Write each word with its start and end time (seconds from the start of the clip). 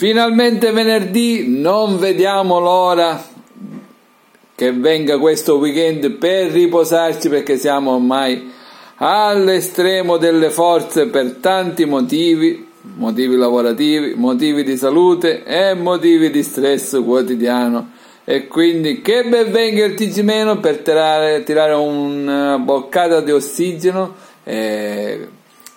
Finalmente 0.00 0.72
venerdì, 0.72 1.44
non 1.46 1.98
vediamo 1.98 2.58
l'ora 2.58 3.22
che 4.54 4.72
venga 4.72 5.18
questo 5.18 5.58
weekend 5.58 6.12
per 6.12 6.50
riposarci 6.52 7.28
perché 7.28 7.58
siamo 7.58 7.96
ormai 7.96 8.50
all'estremo 8.96 10.16
delle 10.16 10.48
forze 10.48 11.08
per 11.08 11.32
tanti 11.32 11.84
motivi, 11.84 12.66
motivi 12.94 13.36
lavorativi, 13.36 14.14
motivi 14.14 14.62
di 14.62 14.78
salute 14.78 15.44
e 15.44 15.74
motivi 15.74 16.30
di 16.30 16.42
stress 16.42 16.98
quotidiano. 17.04 17.90
E 18.24 18.46
quindi 18.46 19.02
che 19.02 19.24
ben 19.24 19.50
venga 19.50 19.84
il 19.84 19.92
TG 19.92 20.20
meno 20.20 20.60
per 20.60 20.78
tirare, 20.78 21.42
tirare 21.42 21.74
una 21.74 22.56
boccata 22.56 23.20
di 23.20 23.32
ossigeno 23.32 24.14
e 24.44 25.28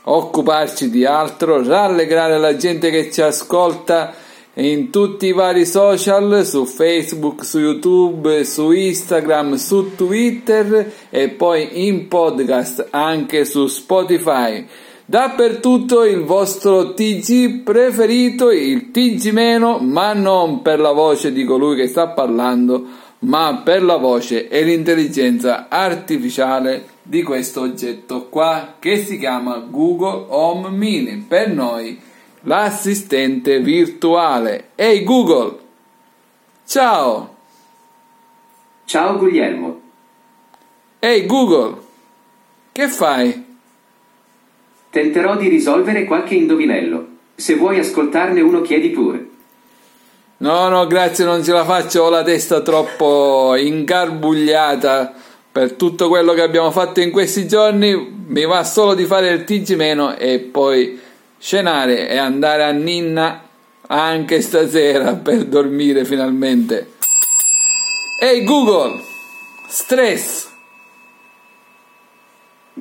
occuparci 0.04 0.90
di 0.90 1.06
altro, 1.06 1.66
rallegrare 1.66 2.38
la 2.38 2.56
gente 2.56 2.90
che 2.90 3.12
ci 3.12 3.22
ascolta 3.22 4.14
in 4.56 4.92
tutti 4.92 5.28
i 5.28 5.34
vari 5.34 5.66
social, 5.66 6.46
su 6.46 6.66
Facebook, 6.66 7.44
su 7.44 7.60
YouTube, 7.60 8.44
su 8.44 8.72
Instagram, 8.72 9.56
su 9.56 9.96
Twitter 9.96 10.92
e 11.10 11.30
poi 11.30 11.88
in 11.88 12.08
podcast 12.08 12.88
anche 12.92 13.46
su 13.46 13.68
Spotify. 13.68 14.66
Dappertutto 15.06 16.04
il 16.04 16.24
vostro 16.24 16.94
TG 16.94 17.64
preferito, 17.64 18.52
il 18.52 18.92
TG 18.92 19.32
meno, 19.32 19.80
ma 19.80 20.14
non 20.14 20.62
per 20.62 20.80
la 20.80 20.92
voce 20.92 21.34
di 21.34 21.44
colui 21.44 21.76
che 21.76 21.88
sta 21.88 22.08
parlando, 22.08 22.86
ma 23.20 23.62
per 23.64 23.84
la 23.84 23.98
voce 23.98 24.48
e 24.48 24.64
l'intelligenza 24.64 25.68
artificiale 25.68 26.93
di 27.04 27.22
questo 27.22 27.62
oggetto 27.62 28.28
qua 28.30 28.76
che 28.80 29.04
si 29.04 29.20
chiama 29.20 29.58
Google 29.58 30.26
Home 30.30 30.70
Mini. 30.70 31.18
Per 31.18 31.50
noi 31.50 32.00
l'assistente 32.42 33.60
virtuale. 33.60 34.70
Ehi 34.76 35.04
Google! 35.04 35.60
Ciao! 36.66 37.36
Ciao 38.86 39.18
Guglielmo. 39.18 39.82
Ehi 41.00 41.26
Google! 41.26 41.82
Che 42.72 42.88
fai? 42.88 43.46
Tenterò 44.90 45.36
di 45.36 45.50
risolvere 45.50 46.06
qualche 46.06 46.36
indovinello. 46.36 47.08
Se 47.36 47.56
vuoi 47.56 47.80
ascoltarne 47.80 48.42
uno 48.42 48.62
chiedi 48.62 48.90
pure. 48.90 49.30
No, 50.38 50.68
no, 50.70 50.88
grazie, 50.88 51.26
non 51.26 51.44
ce 51.44 51.52
la 51.52 51.64
faccio, 51.64 52.04
ho 52.04 52.10
la 52.10 52.24
testa 52.24 52.62
troppo 52.62 53.56
ingarbugliata 53.56 55.14
per 55.54 55.74
tutto 55.74 56.10
quello 56.10 56.34
che 56.34 56.42
abbiamo 56.42 56.72
fatto 56.72 57.00
in 57.00 57.12
questi 57.12 57.48
giorni. 57.48 58.24
Mi 58.26 58.44
va 58.46 58.64
solo 58.64 58.96
di 58.96 59.06
fare 59.06 59.30
il 59.30 59.44
TG 59.44 59.76
meno 59.76 60.18
e 60.18 60.40
poi 60.40 61.00
scenare 61.38 62.10
e 62.10 62.18
andare 62.18 62.64
a 62.64 62.72
Ninna 62.72 63.48
anche 63.86 64.42
stasera 64.42 65.14
per 65.22 65.46
dormire 65.46 66.06
finalmente. 66.06 66.94
Ehi 68.20 68.44
Google, 68.44 69.00
stress. 69.68 70.53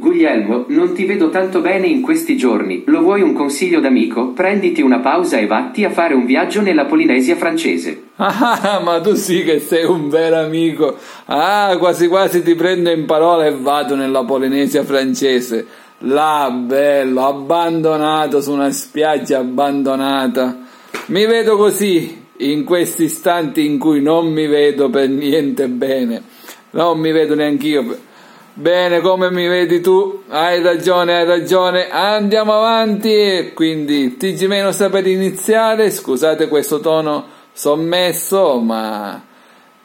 Guglielmo, 0.03 0.65
non 0.67 0.95
ti 0.95 1.05
vedo 1.05 1.31
tanto 1.31 1.61
bene 1.61 1.87
in 1.87 2.01
questi 2.01 2.37
giorni. 2.37 2.83
Lo 2.87 3.03
vuoi 3.03 3.23
un 3.23 3.35
consiglio 3.35 3.79
d'amico? 3.79 4.33
Prenditi 4.33 4.83
una 4.83 4.99
pausa 4.99 5.39
e 5.39 5.47
vatti 5.47 5.85
a 5.85 5.91
fare 5.91 6.13
un 6.13 6.27
viaggio 6.27 6.61
nella 6.61 6.87
Polinesia 6.87 7.37
francese. 7.37 8.07
Ah, 8.17 8.81
ma 8.83 9.01
tu 9.01 9.15
sì 9.15 9.45
che 9.45 9.61
sei 9.61 9.85
un 9.85 10.09
vero 10.09 10.41
amico. 10.41 10.97
Ah, 11.27 11.77
quasi 11.79 12.09
quasi 12.09 12.43
ti 12.43 12.57
prendo 12.57 12.91
in 12.91 13.05
parola 13.07 13.47
e 13.47 13.55
vado 13.55 13.95
nella 13.95 14.25
Polinesia 14.25 14.83
francese. 14.83 15.65
Là, 15.99 16.51
bello, 16.53 17.25
abbandonato 17.25 18.41
su 18.41 18.51
una 18.51 18.73
spiaggia 18.73 19.39
abbandonata. 19.39 20.59
Mi 21.07 21.27
vedo 21.27 21.57
così 21.57 22.25
in 22.39 22.65
questi 22.65 23.05
istanti 23.05 23.65
in 23.65 23.79
cui 23.79 24.03
non 24.03 24.33
mi 24.33 24.49
vedo 24.49 24.91
per 24.91 25.09
niente 25.09 25.69
bene. 25.69 26.23
Non 26.71 26.99
mi 26.99 27.13
vedo 27.13 27.37
neanche 27.37 27.69
io. 27.69 28.11
Bene, 28.55 29.01
come 29.01 29.31
mi 29.31 29.47
vedi 29.47 29.81
tu? 29.81 30.25
Hai 30.29 30.63
ragione, 30.63 31.17
hai 31.17 31.25
ragione. 31.25 31.89
Andiamo 31.89 32.53
avanti. 32.53 33.53
Quindi, 33.55 34.19
TG 34.19 34.45
meno 34.45 34.73
sta 34.73 34.91
per 34.91 35.07
iniziare. 35.07 35.91
Scusate 35.91 36.49
questo 36.49 36.81
tono 36.81 37.25
sommesso, 37.53 38.59
ma 38.59 39.23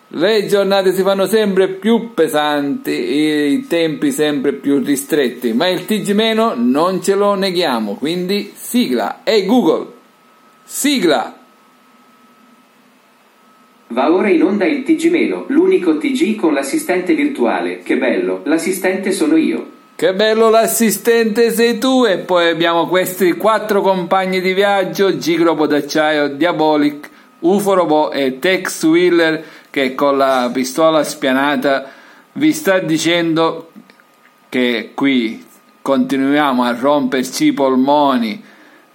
le 0.09 0.45
giornate 0.47 0.93
si 0.93 1.01
fanno 1.01 1.25
sempre 1.27 1.69
più 1.69 2.13
pesanti, 2.13 2.91
i 2.91 3.67
tempi 3.67 4.11
sempre 4.11 4.53
più 4.53 4.81
ristretti, 4.83 5.51
ma 5.53 5.67
il 5.67 5.85
TG 5.85 6.11
meno 6.11 6.53
non 6.55 7.01
ce 7.01 7.15
lo 7.15 7.35
neghiamo, 7.35 7.95
quindi 7.95 8.53
sigla. 8.55 9.21
Ehi 9.23 9.41
hey 9.41 9.45
Google, 9.45 9.85
sigla! 10.63 11.36
Va 13.89 14.11
ora 14.11 14.29
in 14.29 14.43
onda 14.43 14.65
il 14.65 14.83
TG 14.83 15.09
meno, 15.09 15.45
l'unico 15.47 15.97
TG 15.97 16.35
con 16.35 16.53
l'assistente 16.53 17.13
virtuale. 17.13 17.79
Che 17.79 17.97
bello, 17.97 18.41
l'assistente 18.43 19.11
sono 19.11 19.37
io. 19.37 19.75
Che 19.95 20.13
bello 20.13 20.49
l'assistente 20.49 21.51
sei 21.51 21.79
tu 21.79 22.05
e 22.05 22.17
poi 22.17 22.49
abbiamo 22.49 22.87
questi 22.87 23.31
quattro 23.31 23.81
compagni 23.81 24.41
di 24.41 24.53
viaggio, 24.53 25.17
Gigrobo 25.17 25.65
d'acciaio, 25.65 26.27
Diabolic, 26.27 27.09
UFO 27.39 27.73
Robot 27.73 28.15
e 28.15 28.37
Tex 28.39 28.83
Wheeler 28.83 29.43
che 29.71 29.95
con 29.95 30.17
la 30.17 30.51
pistola 30.53 31.03
spianata 31.03 31.89
vi 32.33 32.51
sta 32.51 32.77
dicendo 32.77 33.71
che 34.49 34.91
qui 34.93 35.43
continuiamo 35.81 36.63
a 36.63 36.75
romperci 36.77 37.45
i 37.45 37.53
polmoni. 37.53 38.43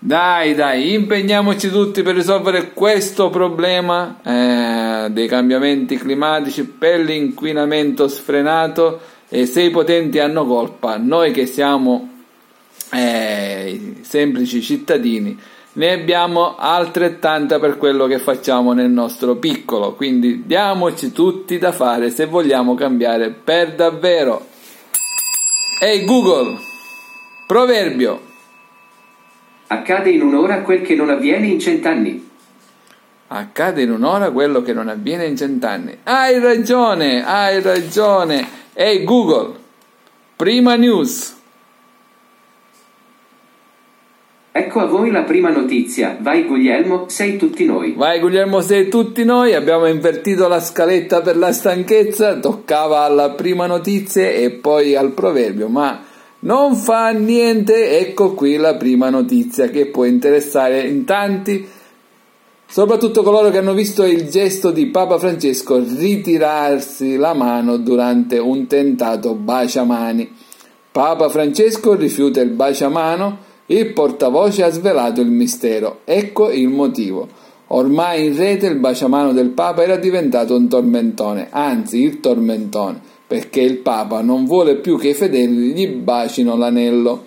Dai, 0.04 0.56
dai, 0.56 0.94
impegniamoci 0.94 1.70
tutti 1.70 2.02
per 2.02 2.16
risolvere 2.16 2.72
questo 2.72 3.30
problema 3.30 4.18
eh, 4.24 5.10
dei 5.10 5.28
cambiamenti 5.28 5.96
climatici 5.96 6.64
per 6.64 6.98
l'inquinamento 6.98 8.08
sfrenato 8.08 8.98
e 9.28 9.46
se 9.46 9.62
i 9.62 9.70
potenti 9.70 10.18
hanno 10.18 10.44
colpa, 10.44 10.96
noi 10.96 11.30
che 11.30 11.46
siamo 11.46 12.24
eh, 12.90 13.94
semplici 14.00 14.60
cittadini 14.60 15.38
ne 15.74 15.92
abbiamo 15.92 16.56
altrettanta 16.56 17.60
per 17.60 17.78
quello 17.78 18.08
che 18.08 18.18
facciamo 18.18 18.72
nel 18.72 18.90
nostro 18.90 19.36
piccolo, 19.36 19.94
quindi 19.94 20.42
diamoci 20.44 21.12
tutti 21.12 21.58
da 21.58 21.70
fare 21.70 22.10
se 22.10 22.26
vogliamo 22.26 22.74
cambiare 22.74 23.30
per 23.30 23.76
davvero. 23.76 24.46
Ehi 25.80 26.00
hey 26.00 26.04
Google, 26.04 26.58
proverbio. 27.46 28.30
Accade 29.72 30.10
in 30.10 30.20
un'ora 30.20 30.60
quel 30.60 30.82
che 30.82 30.94
non 30.94 31.08
avviene 31.08 31.46
in 31.46 31.58
cent'anni. 31.58 32.28
Accade 33.28 33.80
in 33.80 33.90
un'ora 33.90 34.30
quello 34.30 34.60
che 34.60 34.74
non 34.74 34.88
avviene 34.88 35.24
in 35.24 35.34
cent'anni. 35.34 36.00
Hai 36.02 36.38
ragione, 36.38 37.24
hai 37.24 37.62
ragione. 37.62 38.46
Ehi 38.74 38.98
hey 38.98 39.04
Google, 39.04 39.54
prima 40.36 40.74
news. 40.76 41.34
Ecco 44.52 44.80
a 44.80 44.84
voi 44.84 45.10
la 45.10 45.22
prima 45.22 45.48
notizia. 45.48 46.18
Vai 46.20 46.44
Guglielmo, 46.44 47.08
sei 47.08 47.38
tutti 47.38 47.64
noi. 47.64 47.94
Vai 47.96 48.20
Guglielmo, 48.20 48.60
sei 48.60 48.90
tutti 48.90 49.24
noi. 49.24 49.54
Abbiamo 49.54 49.86
invertito 49.86 50.48
la 50.48 50.60
scaletta 50.60 51.22
per 51.22 51.38
la 51.38 51.50
stanchezza. 51.50 52.38
Toccava 52.38 53.00
alla 53.00 53.30
prima 53.30 53.66
notizia 53.66 54.28
e 54.28 54.50
poi 54.50 54.94
al 54.94 55.12
proverbio, 55.12 55.68
ma 55.68 56.10
non 56.42 56.76
fa 56.76 57.10
niente. 57.10 57.98
Ecco 57.98 58.34
qui 58.34 58.56
la 58.56 58.76
prima 58.76 59.10
notizia 59.10 59.68
che 59.68 59.86
può 59.86 60.04
interessare 60.04 60.82
in 60.82 61.04
tanti, 61.04 61.66
soprattutto 62.66 63.22
coloro 63.22 63.50
che 63.50 63.58
hanno 63.58 63.74
visto 63.74 64.04
il 64.04 64.28
gesto 64.28 64.70
di 64.70 64.86
Papa 64.86 65.18
Francesco 65.18 65.78
ritirarsi 65.78 67.16
la 67.16 67.34
mano 67.34 67.76
durante 67.76 68.38
un 68.38 68.66
tentato 68.66 69.34
baciamani. 69.34 70.32
Papa 70.92 71.28
Francesco 71.28 71.94
rifiuta 71.94 72.40
il 72.40 72.50
baciamano 72.50 73.50
il 73.66 73.92
portavoce 73.92 74.64
ha 74.64 74.70
svelato 74.70 75.20
il 75.20 75.30
mistero. 75.30 76.00
Ecco 76.04 76.50
il 76.50 76.68
motivo. 76.68 77.28
Ormai 77.68 78.26
in 78.26 78.36
rete 78.36 78.66
il 78.66 78.76
baciamano 78.76 79.32
del 79.32 79.48
Papa 79.48 79.82
era 79.82 79.96
diventato 79.96 80.54
un 80.54 80.68
tormentone, 80.68 81.48
anzi 81.50 82.02
il 82.02 82.20
tormentone, 82.20 83.00
perché 83.32 83.62
il 83.62 83.78
Papa 83.78 84.20
non 84.20 84.44
vuole 84.44 84.76
più 84.76 84.98
che 84.98 85.08
i 85.08 85.14
fedeli 85.14 85.72
gli 85.72 85.88
bacino 85.88 86.54
l'anello. 86.54 87.24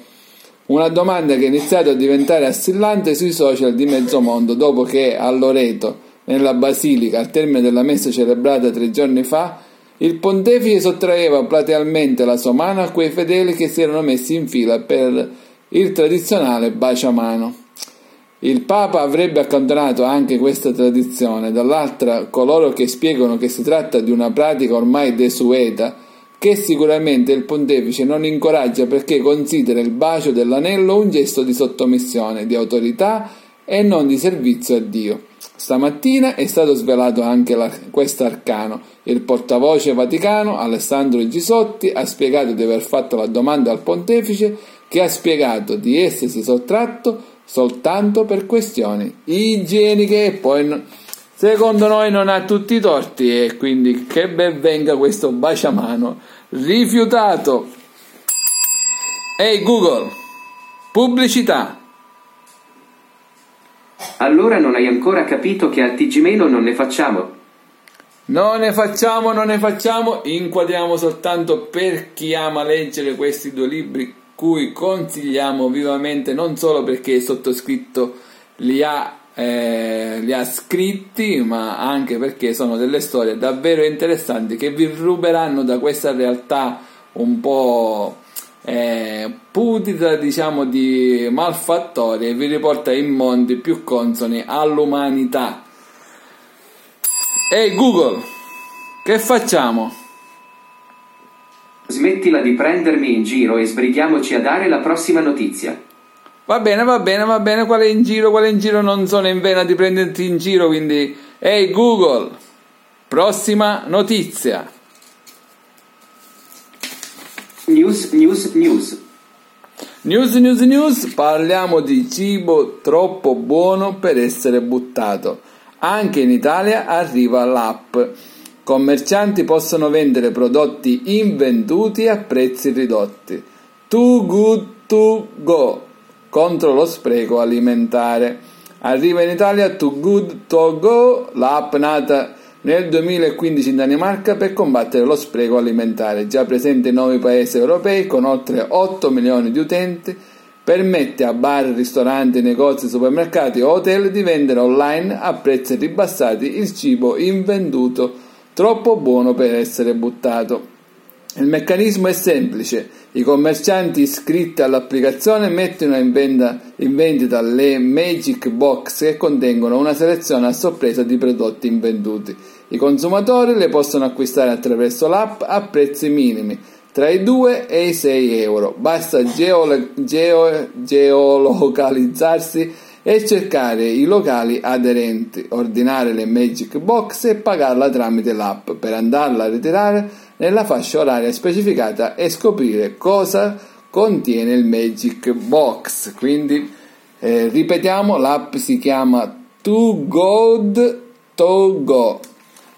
Una 0.67 0.87
domanda 0.89 1.35
che 1.35 1.45
è 1.45 1.47
iniziata 1.47 1.89
a 1.89 1.95
diventare 1.95 2.45
assillante 2.45 3.15
sui 3.15 3.31
social 3.31 3.73
di 3.73 3.87
mezzo 3.87 4.21
mondo 4.21 4.53
dopo 4.53 4.83
che 4.83 5.17
a 5.17 5.31
Loreto, 5.31 5.97
nella 6.25 6.53
basilica, 6.53 7.17
al 7.17 7.31
termine 7.31 7.61
della 7.61 7.81
messa 7.81 8.11
celebrata 8.11 8.69
tre 8.69 8.91
giorni 8.91 9.23
fa, 9.23 9.61
il 9.97 10.19
pontefice 10.19 10.81
sottraeva 10.81 11.43
platealmente 11.45 12.23
la 12.23 12.37
sua 12.37 12.53
mano 12.53 12.83
a 12.83 12.91
quei 12.91 13.09
fedeli 13.09 13.55
che 13.55 13.67
si 13.67 13.81
erano 13.81 14.03
messi 14.03 14.35
in 14.35 14.47
fila 14.47 14.81
per 14.81 15.27
il 15.69 15.91
tradizionale 15.91 16.69
baciamano. 16.69 17.64
Il 18.45 18.61
Papa 18.61 19.01
avrebbe 19.01 19.39
accantonato 19.39 20.03
anche 20.03 20.37
questa 20.37 20.71
tradizione, 20.71 21.51
dall'altra 21.51 22.27
coloro 22.27 22.69
che 22.73 22.87
spiegano 22.87 23.39
che 23.39 23.49
si 23.49 23.63
tratta 23.63 23.99
di 24.01 24.11
una 24.11 24.29
pratica 24.29 24.75
ormai 24.75 25.15
desueta, 25.15 25.95
che 26.37 26.55
sicuramente 26.55 27.31
il 27.31 27.43
pontefice 27.45 28.03
non 28.03 28.23
incoraggia 28.23 28.85
perché 28.85 29.17
considera 29.17 29.79
il 29.79 29.89
bacio 29.89 30.29
dell'anello 30.29 30.99
un 30.99 31.09
gesto 31.09 31.41
di 31.41 31.55
sottomissione, 31.55 32.45
di 32.45 32.53
autorità 32.53 33.31
e 33.65 33.81
non 33.81 34.05
di 34.05 34.19
servizio 34.19 34.75
a 34.75 34.79
Dio. 34.79 35.21
Stamattina 35.55 36.35
è 36.35 36.45
stato 36.45 36.75
svelato 36.75 37.23
anche 37.23 37.57
questo 37.89 38.25
arcano. 38.25 38.79
Il 39.03 39.21
portavoce 39.21 39.95
vaticano, 39.95 40.59
Alessandro 40.59 41.27
Gisotti, 41.27 41.89
ha 41.89 42.05
spiegato 42.05 42.51
di 42.51 42.61
aver 42.61 42.81
fatto 42.81 43.15
la 43.15 43.25
domanda 43.25 43.71
al 43.71 43.81
pontefice 43.81 44.55
che 44.95 45.01
ha 45.01 45.09
spiegato 45.09 45.75
di 45.75 46.01
essersi 46.01 46.41
sottratto 46.41 47.21
soltanto 47.43 48.23
per 48.23 48.45
questioni 48.45 49.23
igieniche 49.25 50.23
e 50.23 50.31
poi 50.31 50.83
secondo 51.33 51.89
noi 51.89 52.09
non 52.11 52.29
ha 52.29 52.45
tutti 52.45 52.75
i 52.75 52.79
torti 52.79 53.43
e 53.43 53.57
quindi 53.57 54.05
che 54.05 54.29
ben 54.29 54.61
venga 54.61 54.95
questo 54.95 55.33
baciamano 55.33 56.17
rifiutato. 56.51 57.67
Ehi 59.37 59.57
hey 59.57 59.63
Google, 59.63 60.09
pubblicità. 60.93 61.77
Allora 64.19 64.59
non 64.59 64.75
hai 64.75 64.87
ancora 64.87 65.25
capito 65.25 65.67
che 65.67 65.81
al 65.81 65.95
TG- 65.95 66.35
non 66.35 66.63
ne 66.63 66.73
facciamo? 66.73 67.31
Non 68.27 68.61
ne 68.61 68.71
facciamo, 68.71 69.33
non 69.33 69.47
ne 69.47 69.59
facciamo, 69.59 70.21
inquadriamo 70.23 70.95
soltanto 70.95 71.63
per 71.63 72.13
chi 72.13 72.33
ama 72.33 72.63
leggere 72.63 73.15
questi 73.15 73.51
due 73.51 73.67
libri 73.67 74.23
cui 74.35 74.73
consigliamo 74.73 75.69
vivamente 75.69 76.33
non 76.33 76.57
solo 76.57 76.83
perché 76.83 77.13
il 77.13 77.21
sottoscritto 77.21 78.15
li 78.57 78.83
ha, 78.83 79.17
eh, 79.33 80.19
li 80.21 80.33
ha 80.33 80.43
scritti, 80.43 81.37
ma 81.37 81.77
anche 81.77 82.17
perché 82.17 82.53
sono 82.53 82.75
delle 82.75 82.99
storie 82.99 83.37
davvero 83.37 83.83
interessanti 83.83 84.57
che 84.57 84.71
vi 84.71 84.85
ruberanno 84.85 85.63
da 85.63 85.79
questa 85.79 86.11
realtà 86.11 86.81
un 87.13 87.39
po' 87.39 88.17
eh, 88.65 89.31
putida, 89.51 90.15
diciamo, 90.15 90.65
di 90.65 91.27
malfattori 91.31 92.27
e 92.27 92.33
vi 92.33 92.47
riporta 92.47 92.91
in 92.91 93.09
mondi 93.11 93.55
più 93.55 93.83
consoni 93.83 94.43
all'umanità. 94.45 95.63
Ehi 97.51 97.69
hey 97.69 97.75
Google, 97.75 98.21
che 99.03 99.19
facciamo? 99.19 100.04
Smettila 101.87 102.41
di 102.41 102.53
prendermi 102.53 103.13
in 103.13 103.23
giro 103.23 103.57
e 103.57 103.65
sbrighiamoci 103.65 104.33
a 104.35 104.41
dare 104.41 104.67
la 104.67 104.79
prossima 104.79 105.19
notizia. 105.19 105.79
Va 106.45 106.59
bene, 106.59 106.83
va 106.83 106.99
bene, 106.99 107.25
va 107.25 107.39
bene, 107.39 107.65
quale 107.65 107.87
in 107.87 108.03
giro, 108.03 108.29
quale 108.29 108.49
in 108.49 108.59
giro, 108.59 108.81
non 108.81 109.07
sono 109.07 109.27
in 109.27 109.41
vena 109.41 109.63
di 109.63 109.75
prenderti 109.75 110.25
in 110.25 110.37
giro, 110.37 110.67
quindi... 110.67 111.15
Ehi 111.37 111.65
hey 111.65 111.71
Google, 111.71 112.31
prossima 113.07 113.83
notizia. 113.87 114.71
News, 117.65 118.11
news, 118.11 118.51
news. 118.53 119.01
News, 120.01 120.35
news, 120.35 120.59
news, 120.61 121.13
parliamo 121.13 121.81
di 121.81 122.09
cibo 122.09 122.79
troppo 122.81 123.33
buono 123.33 123.95
per 123.95 124.19
essere 124.19 124.61
buttato. 124.61 125.41
Anche 125.79 126.19
in 126.19 126.29
Italia 126.29 126.85
arriva 126.85 127.43
l'app 127.43 127.97
Commercianti 128.65 129.43
possono 129.43 129.91
vendere 129.91 130.31
prodotti 130.31 131.19
invenduti 131.19 132.07
a 132.07 132.17
prezzi 132.17 132.71
ridotti. 132.71 133.39
Too 133.87 134.25
good 134.25 134.65
to 134.87 135.27
go 135.35 135.81
contro 136.29 136.73
lo 136.73 136.87
spreco 136.87 137.39
alimentare. 137.39 138.39
Arriva 138.79 139.21
in 139.21 139.29
Italia 139.29 139.69
Too 139.69 139.99
Good 139.99 140.47
To 140.47 140.79
Go, 140.79 141.29
l'app 141.33 141.75
nata 141.75 142.33
nel 142.61 142.89
2015 142.89 143.69
in 143.69 143.75
Danimarca 143.75 144.35
per 144.35 144.53
combattere 144.53 145.05
lo 145.05 145.15
spreco 145.15 145.57
alimentare, 145.57 146.25
già 146.25 146.43
presente 146.43 146.89
in 146.89 146.95
nove 146.95 147.19
paesi 147.19 147.59
europei 147.59 148.07
con 148.07 148.25
oltre 148.25 148.65
8 148.67 149.11
milioni 149.11 149.51
di 149.51 149.59
utenti, 149.59 150.17
permette 150.63 151.23
a 151.23 151.33
bar, 151.33 151.65
ristoranti, 151.65 152.41
negozi, 152.41 152.89
supermercati 152.89 153.61
o 153.61 153.69
hotel 153.69 154.09
di 154.09 154.23
vendere 154.23 154.59
online 154.59 155.19
a 155.21 155.33
prezzi 155.35 155.75
ribassati 155.75 156.57
il 156.57 156.73
cibo 156.73 157.15
invenduto 157.15 158.24
troppo 158.55 158.95
buono 158.95 159.33
per 159.33 159.53
essere 159.53 159.93
buttato. 159.93 160.73
Il 161.35 161.47
meccanismo 161.47 162.07
è 162.07 162.13
semplice, 162.13 162.89
i 163.11 163.21
commercianti 163.21 164.01
iscritti 164.01 164.61
all'applicazione 164.61 165.49
mettono 165.49 165.97
in, 165.97 166.13
venda, 166.13 166.61
in 166.77 166.95
vendita 166.95 167.41
le 167.41 167.77
Magic 167.77 168.47
Box 168.47 168.99
che 168.99 169.17
contengono 169.17 169.77
una 169.77 169.93
selezione 169.93 170.47
a 170.47 170.53
sorpresa 170.53 171.03
di 171.03 171.17
prodotti 171.17 171.67
invenduti. 171.67 172.33
I 172.69 172.77
consumatori 172.77 173.55
le 173.55 173.67
possono 173.67 174.05
acquistare 174.05 174.51
attraverso 174.51 175.09
l'app 175.09 175.41
a 175.45 175.61
prezzi 175.63 176.07
minimi, 176.07 176.57
tra 176.93 177.09
i 177.09 177.23
2 177.23 177.67
e 177.67 177.89
i 177.89 177.93
6 177.93 178.41
euro. 178.41 178.73
Basta 178.77 179.21
geolo- 179.25 179.89
geo- 179.95 180.69
geolocalizzarsi 180.71 182.73
e 183.07 183.23
cercare 183.23 183.85
i 183.85 184.05
locali 184.05 184.59
aderenti, 184.59 185.45
ordinare 185.49 186.11
le 186.11 186.25
Magic 186.25 186.79
Box 186.79 187.25
e 187.25 187.35
pagarla 187.35 187.87
tramite 187.91 188.33
l'app 188.33 188.71
per 188.71 188.93
andarla 188.93 189.43
a 189.43 189.47
ritirare 189.47 190.09
nella 190.37 190.65
fascia 190.65 191.01
oraria 191.01 191.31
specificata 191.31 192.15
e 192.15 192.29
scoprire 192.29 192.97
cosa 192.97 193.59
contiene 193.91 194.53
il 194.53 194.65
Magic 194.65 195.31
Box. 195.33 196.15
Quindi 196.15 196.67
eh, 197.19 197.47
ripetiamo, 197.49 198.17
l'app 198.17 198.55
si 198.55 198.79
chiama 198.79 199.39
Too 199.61 200.07
Good 200.07 201.01
To 201.35 201.83
Go. 201.83 202.19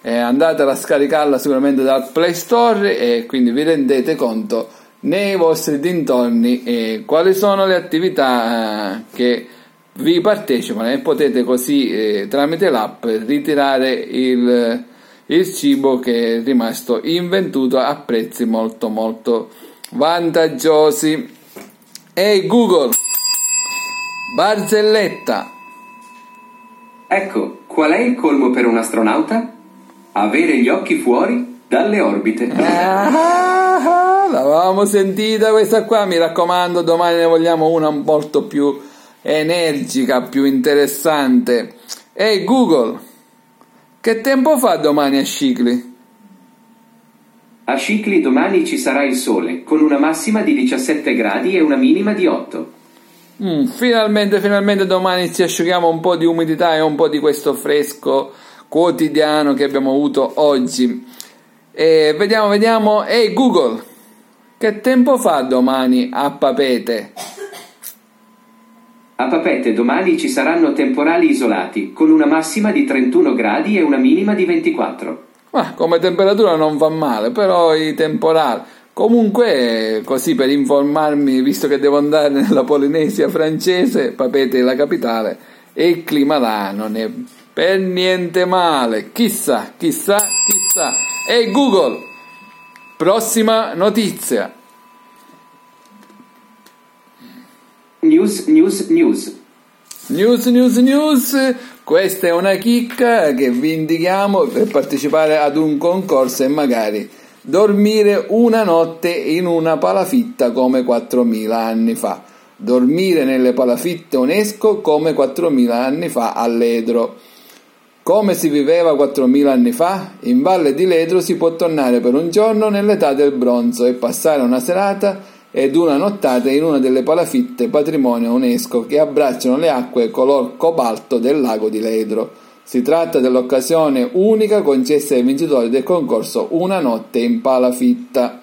Eh, 0.02 0.14
andate 0.14 0.64
a 0.64 0.76
scaricarla 0.76 1.38
sicuramente 1.38 1.84
dal 1.84 2.10
Play 2.12 2.34
Store 2.34 2.98
e 2.98 3.26
quindi 3.26 3.52
vi 3.52 3.64
rendete 3.64 4.16
conto 4.16 4.68
nei 5.00 5.38
vostri 5.38 5.80
dintorni 5.80 6.64
eh, 6.64 7.04
quali 7.06 7.34
sono 7.34 7.66
le 7.66 7.76
attività 7.76 8.98
eh, 8.98 9.04
che 9.14 9.48
vi 9.98 10.22
partecipano 10.22 10.92
e 10.92 11.00
potete 11.00 11.44
così 11.44 11.90
eh, 11.90 12.28
tramite 12.30 12.70
l'app 12.70 13.06
ritirare 13.06 13.92
il, 13.94 14.84
il 15.26 15.54
cibo 15.54 16.00
che 16.00 16.38
è 16.38 16.44
rimasto 16.44 17.00
inventuto 17.04 17.80
a 17.80 17.96
prezzi 17.96 18.46
molto 18.46 18.90
molto 18.90 19.50
vantaggiosi. 19.92 21.36
Ehi 22.14 22.40
hey 22.40 22.48
Google, 22.48 22.92
barzelletta. 24.36 25.52
Ecco, 27.08 27.60
qual 27.68 27.92
è 27.92 28.00
il 28.00 28.16
colmo 28.16 28.50
per 28.50 28.66
un 28.66 28.78
astronauta? 28.78 29.54
Avere 30.14 30.58
gli 30.58 30.68
occhi 30.68 30.98
fuori 30.98 31.62
dalle 31.68 32.00
orbite. 32.00 32.52
Ah, 33.80 34.28
l'avevamo 34.30 34.84
sentita 34.86 35.52
questa 35.52 35.86
qua, 35.86 36.04
mi 36.06 36.18
raccomando, 36.18 36.82
domani 36.82 37.18
ne 37.18 37.26
vogliamo 37.26 37.70
una 37.70 37.92
molto 37.92 38.44
più 38.44 38.78
energica, 39.22 40.22
più 40.22 40.46
interessante. 40.46 41.76
Ehi 42.14 42.44
Google, 42.44 43.00
che 44.00 44.22
tempo 44.22 44.58
fa 44.58 44.78
domani 44.78 45.18
a 45.18 45.24
Scicli? 45.24 45.96
A 47.66 47.76
Scicli 47.76 48.22
domani 48.22 48.66
ci 48.66 48.78
sarà 48.78 49.04
il 49.04 49.16
sole, 49.16 49.64
con 49.64 49.82
una 49.82 49.98
massima 49.98 50.42
di 50.42 50.54
17 50.54 51.14
gradi 51.16 51.56
e 51.56 51.62
una 51.62 51.76
minima 51.76 52.14
di 52.14 52.26
8. 52.26 52.72
Mm, 53.44 53.66
finalmente, 53.66 54.40
finalmente 54.40 54.86
domani 54.86 55.32
ci 55.34 55.44
asciughiamo 55.44 55.88
un 55.88 56.00
po' 56.00 56.16
di 56.16 56.26
umidità 56.26 56.76
e 56.76 56.80
un 56.80 56.96
po' 56.96 57.08
di 57.08 57.20
questo 57.20 57.54
fresco 57.54 58.32
quotidiano 58.68 59.54
che 59.54 59.64
abbiamo 59.64 59.92
avuto 59.92 60.32
oggi. 60.36 61.06
E 61.72 62.16
vediamo, 62.18 62.48
vediamo. 62.48 63.06
Ehi 63.06 63.34
Google, 63.34 63.84
che 64.58 64.82
tempo 64.82 65.18
fa 65.18 65.42
domani 65.42 66.10
a 66.12 66.32
Papete? 66.32 67.12
A 69.20 69.26
Papete 69.30 69.74
domani 69.74 70.16
ci 70.16 70.30
saranno 70.30 70.74
temporali 70.74 71.32
isolati, 71.32 71.92
con 71.92 72.12
una 72.12 72.28
massima 72.28 72.72
di 72.72 72.86
31 72.86 73.34
gradi 73.34 73.76
e 73.76 73.82
una 73.82 73.98
minima 73.98 74.36
di 74.36 74.46
24. 74.46 75.24
Ah, 75.52 75.74
come 75.74 75.98
temperatura 75.98 76.56
non 76.56 76.78
va 76.78 76.90
male, 76.90 77.32
però 77.32 77.74
i 77.74 77.96
temporali. 77.96 78.62
Comunque, 78.94 80.04
così 80.06 80.36
per 80.36 80.52
informarmi, 80.52 81.42
visto 81.42 81.68
che 81.68 81.80
devo 81.80 81.98
andare 81.98 82.30
nella 82.30 82.64
Polinesia 82.64 83.28
francese, 83.28 84.12
Papete 84.12 84.60
è 84.60 84.62
la 84.62 84.76
capitale, 84.76 85.38
e 85.74 85.88
il 85.90 86.04
clima 86.04 86.38
là 86.38 86.72
non 86.72 86.96
è 86.96 87.10
per 87.52 87.80
niente 87.80 88.46
male. 88.46 89.12
Chissà, 89.14 89.74
chissà, 89.78 90.18
chissà. 90.18 90.94
Ehi 91.28 91.52
Google, 91.52 91.98
prossima 92.96 93.74
notizia. 93.74 94.57
News, 98.02 98.46
news, 98.46 98.90
news. 98.90 99.36
News, 100.10 100.46
news, 100.46 100.78
news. 100.78 101.56
Questa 101.84 102.28
è 102.28 102.32
una 102.32 102.54
chicca 102.54 103.34
che 103.34 103.50
vi 103.50 103.74
indichiamo 103.74 104.42
per 104.42 104.68
partecipare 104.68 105.40
ad 105.40 105.58
un 105.58 105.78
concorso 105.78 106.44
e 106.44 106.48
magari 106.48 107.10
dormire 107.42 108.26
una 108.28 108.64
notte 108.64 109.10
in 109.10 109.48
una 109.48 109.78
palafitta 109.78 110.52
come 110.52 110.82
4.000 110.82 111.52
anni 111.52 111.96
fa. 111.96 112.22
Dormire 112.56 113.24
nelle 113.24 113.54
palafitte 113.54 114.18
UNESCO 114.18 114.80
come 114.82 115.14
4.000 115.14 115.72
anni 115.72 116.10
fa 116.10 116.34
a 116.34 116.48
Ledro. 116.48 117.16
Come 118.04 118.36
si 118.36 118.50
viveva 118.50 118.94
4.000 118.94 119.48
anni 119.48 119.72
fa? 119.72 120.12
In 120.22 120.44
Valle 120.44 120.76
di 120.76 120.86
Ledro 120.86 121.20
si 121.20 121.36
può 121.36 121.56
tornare 121.56 122.00
per 122.00 122.14
un 122.14 122.30
giorno 122.30 122.70
nell'età 122.70 123.14
del 123.14 123.32
bronzo 123.32 123.86
e 123.86 123.94
passare 123.94 124.44
una 124.44 124.60
serata 124.60 125.36
ed 125.58 125.76
una 125.76 125.98
nottata 125.98 126.52
in 126.52 126.64
una 126.64 126.78
delle 126.78 127.02
palafitte 127.02 127.68
patrimonio 127.68 128.32
UNESCO 128.34 128.86
che 128.86 129.00
abbracciano 129.00 129.58
le 129.58 129.72
acque 129.72 130.12
color 130.12 130.56
cobalto 130.56 131.18
del 131.18 131.42
lago 131.42 131.68
di 131.68 131.80
Ledro. 131.80 132.30
Si 132.62 132.84
tratta 132.84 133.18
dell'occasione 133.18 134.08
unica 134.12 134.62
concessa 134.62 135.16
ai 135.16 135.24
vincitori 135.24 135.72
del 135.72 135.82
concorso 135.82 136.50
Una 136.52 136.80
notte 136.80 137.18
in 137.22 137.42
palafitta. 137.42 138.40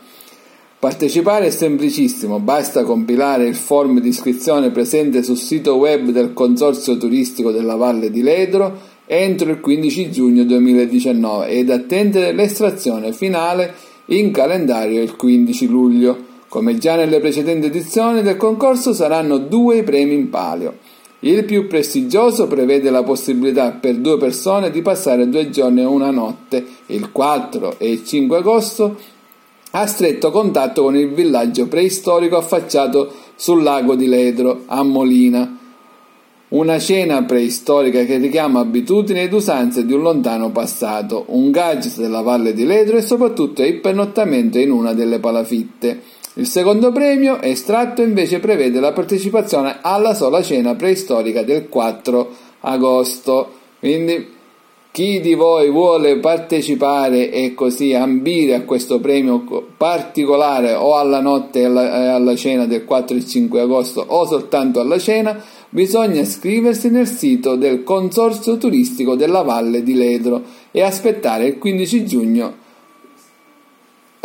Partecipare 0.76 1.47
è 1.47 1.50
semplicissimo, 1.50 2.40
basta 2.40 2.83
compilare 2.83 3.47
il 3.47 3.54
form 3.54 4.00
di 4.00 4.09
iscrizione 4.09 4.73
presente 4.73 5.23
sul 5.23 5.38
sito 5.38 5.76
web 5.76 6.09
del 6.09 6.33
Consorzio 6.33 6.97
Turistico 6.97 7.52
della 7.52 7.76
Valle 7.76 8.11
di 8.11 8.23
Ledro 8.23 8.76
entro 9.06 9.52
il 9.52 9.61
15 9.61 10.11
giugno 10.11 10.42
2019 10.42 11.47
ed 11.47 11.71
attendere 11.71 12.33
l'estrazione 12.33 13.12
finale 13.12 13.73
in 14.06 14.33
calendario 14.33 15.00
il 15.00 15.14
15 15.14 15.66
luglio. 15.68 16.33
Come 16.54 16.78
già 16.78 16.94
nelle 16.94 17.18
precedenti 17.18 17.66
edizioni 17.66 18.23
del 18.23 18.37
concorso 18.37 18.92
saranno 18.92 19.38
due 19.38 19.78
i 19.78 19.82
premi 19.82 20.14
in 20.14 20.30
palio. 20.30 20.76
Il 21.18 21.44
più 21.44 21.66
prestigioso 21.66 22.46
prevede 22.46 22.90
la 22.90 23.02
possibilità 23.02 23.73
per 23.73 23.96
due 23.96 24.18
persone 24.18 24.70
di 24.70 24.80
passare 24.80 25.28
due 25.28 25.50
giorni 25.50 25.80
e 25.80 25.84
una 25.84 26.12
notte, 26.12 26.64
il 26.87 27.11
4 27.11 27.75
e 27.78 27.90
il 27.90 28.04
5 28.04 28.37
agosto, 28.37 28.96
a 29.73 29.84
stretto 29.87 30.30
contatto 30.30 30.84
con 30.84 30.94
il 30.94 31.12
villaggio 31.12 31.66
preistorico 31.66 32.37
affacciato 32.37 33.12
sul 33.34 33.64
lago 33.64 33.96
di 33.96 34.06
Ledro, 34.06 34.62
a 34.66 34.84
Molina. 34.84 35.58
Una 36.50 36.78
cena 36.78 37.25
preistorica 37.25 38.04
che 38.04 38.18
richiama 38.18 38.61
abitudini 38.61 39.23
ed 39.23 39.32
usanze 39.32 39.84
di 39.84 39.92
un 39.92 40.02
lontano 40.02 40.52
passato, 40.52 41.25
un 41.30 41.50
gadget 41.50 41.99
della 41.99 42.20
valle 42.20 42.54
di 42.54 42.64
Ledro 42.64 42.96
e 42.96 43.02
soprattutto 43.02 43.64
il 43.64 43.80
pernottamento 43.80 44.61
in 44.61 44.70
una 44.70 44.94
delle 44.94 45.18
palafitte. 45.18 46.23
Il 46.37 46.49
secondo 46.49 46.91
premio, 46.91 47.41
estratto, 47.41 48.03
invece 48.03 48.41
prevede 48.41 48.81
la 48.81 48.93
partecipazione 48.93 49.79
alla 49.81 50.14
sola 50.14 50.43
cena 50.43 50.75
preistorica 50.75 51.45
del 51.45 51.69
4 51.69 52.29
agosto. 52.62 53.53
Quindi 53.79 54.33
chi 54.91 55.21
di 55.21 55.35
voi 55.35 55.71
vuole 55.71 56.19
partecipare 56.19 57.31
e 57.31 57.55
così 57.55 57.95
ambire 57.95 58.57
a 58.57 58.62
questo 58.62 58.99
premio 58.99 59.45
particolare 59.76 60.73
o 60.75 60.97
alla 60.97 61.21
notte 61.21 61.61
e 61.61 61.64
alla, 61.67 62.35
cena 62.35 62.67
del 62.67 62.85
4 62.85 63.17
e 63.17 63.25
5 63.25 63.61
agosto 63.61 64.05
o 64.05 64.26
soltanto 64.26 64.81
alla 64.81 64.99
cena, 64.99 65.41
bisogna 65.69 66.21
iscriversi 66.21 66.91
nel 66.91 67.07
sito 67.07 67.55
del 67.55 67.85
Consorzio 67.85 68.59
Turistico 68.59 69.14
della 69.14 69.43
Valle 69.43 69.85
di 69.85 69.95
Ledro 69.95 70.43
e 70.73 70.83
aspettare 70.83 71.47
il 71.47 71.59
15 71.59 72.05
giugno 72.05 72.62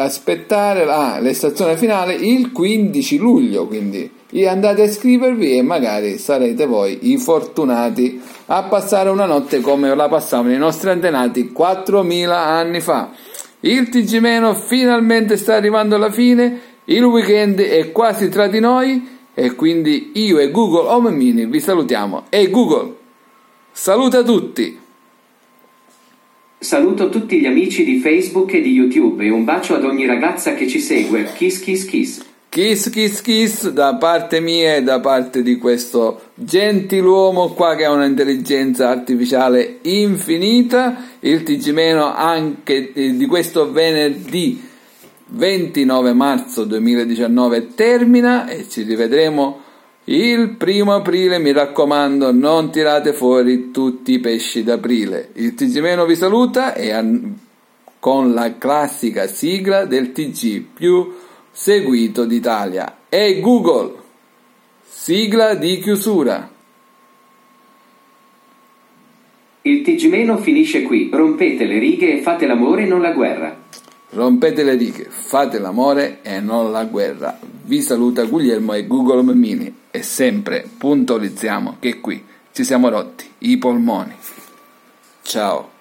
aspettare 0.04 0.84
ah, 0.84 1.20
l'estazione 1.20 1.76
finale 1.76 2.14
il 2.14 2.52
15 2.52 3.18
luglio 3.18 3.68
quindi 3.68 4.10
andate 4.48 4.84
a 4.84 4.86
iscrivervi 4.86 5.58
e 5.58 5.62
magari 5.62 6.18
sarete 6.18 6.66
voi 6.66 7.12
i 7.12 7.18
fortunati 7.18 8.22
a 8.48 8.64
passare 8.64 9.10
una 9.10 9.26
notte 9.26 9.60
come 9.60 9.94
la 9.94 10.08
passavano 10.08 10.54
i 10.54 10.58
nostri 10.58 10.90
antenati 10.92 11.52
4.000 11.56 12.30
anni 12.30 12.80
fa. 12.80 13.10
Il 13.62 13.90
TG 13.90 14.20
Meno 14.20 14.54
finalmente 14.54 15.36
sta 15.36 15.56
arrivando 15.56 15.96
alla 15.96 16.12
fine, 16.12 16.62
il 16.86 17.04
weekend 17.04 17.60
è 17.60 17.92
quasi 17.92 18.30
tra 18.30 18.48
di 18.48 18.60
noi 18.60 19.18
e 19.34 19.56
quindi 19.56 20.12
io 20.14 20.38
e 20.38 20.52
Google 20.52 20.90
Home 20.90 21.12
Mini 21.12 21.46
vi 21.46 21.60
salutiamo. 21.60 22.26
Ehi 22.30 22.50
Google, 22.50 22.96
saluta 23.72 24.22
tutti! 24.24 24.88
Saluto 26.62 27.08
tutti 27.08 27.40
gli 27.40 27.46
amici 27.46 27.86
di 27.86 28.00
Facebook 28.00 28.54
e 28.54 28.60
di 28.60 28.72
YouTube 28.72 29.24
e 29.24 29.30
un 29.30 29.46
bacio 29.46 29.76
ad 29.76 29.86
ogni 29.86 30.06
ragazza 30.06 30.56
che 30.56 30.68
ci 30.68 30.82
segue. 30.82 31.24
Kiss 31.34 31.62
kiss 31.62 31.86
kiss. 31.86 32.26
Kiss 32.50 32.90
kiss 32.90 33.22
kiss 33.22 33.70
da 33.70 33.96
parte 33.96 34.42
mia 34.42 34.76
e 34.76 34.84
da 34.84 35.00
parte 35.00 35.42
di 35.42 35.58
questo 35.58 36.32
gentiluomo 36.34 37.54
qua 37.54 37.76
che 37.76 37.86
ha 37.86 37.92
un'intelligenza 37.92 38.90
artificiale 38.90 39.78
infinita, 39.84 41.06
il 41.22 41.44
TG 41.44 41.70
meno 41.70 42.14
anche 42.14 42.92
di 42.94 43.26
questo 43.26 43.72
venerdì 43.72 44.62
29 45.28 46.12
marzo 46.12 46.66
2019 46.66 47.74
termina 47.74 48.50
e 48.50 48.68
ci 48.68 48.82
rivedremo 48.82 49.62
il 50.12 50.56
primo 50.56 50.96
aprile, 50.96 51.38
mi 51.38 51.52
raccomando, 51.52 52.32
non 52.32 52.72
tirate 52.72 53.14
fuori 53.14 53.70
tutti 53.70 54.14
i 54.14 54.20
pesci 54.20 54.64
d'aprile. 54.64 55.30
Il 55.34 55.54
TG 55.54 56.06
vi 56.06 56.16
saluta 56.16 56.74
e 56.74 56.92
con 58.00 58.34
la 58.34 58.58
classica 58.58 59.28
sigla 59.28 59.86
del 59.86 60.12
TG 60.12 60.64
più 60.74 61.14
seguito 61.52 62.26
d'Italia. 62.26 63.02
Ehi 63.08 63.40
Google, 63.40 63.94
sigla 64.84 65.54
di 65.54 65.78
chiusura. 65.78 66.50
Il 69.62 69.82
TG- 69.84 70.40
finisce 70.40 70.82
qui, 70.82 71.10
rompete 71.14 71.66
le 71.66 71.78
righe 71.78 72.14
e 72.14 72.22
fate 72.22 72.48
l'amore 72.48 72.84
e 72.84 72.88
non 72.88 73.02
la 73.02 73.12
guerra. 73.12 73.56
Rompete 74.12 74.64
le 74.64 74.76
righe, 74.76 75.08
fate 75.10 75.60
l'amore 75.60 76.20
e 76.24 76.40
non 76.40 76.72
la 76.72 76.86
guerra. 76.86 77.38
Vi 77.42 77.82
saluta 77.82 78.26
Guglielmo 78.26 78.74
e 78.74 78.88
Google 78.88 79.34
Mini 79.34 79.74
e 79.92 80.02
sempre 80.02 80.68
puntualizziamo 80.78 81.78
che 81.80 82.00
qui 82.00 82.26
ci 82.52 82.64
siamo 82.64 82.90
rotti 82.90 83.30
i 83.40 83.58
polmoni. 83.58 84.16
Ciao. 85.22 85.79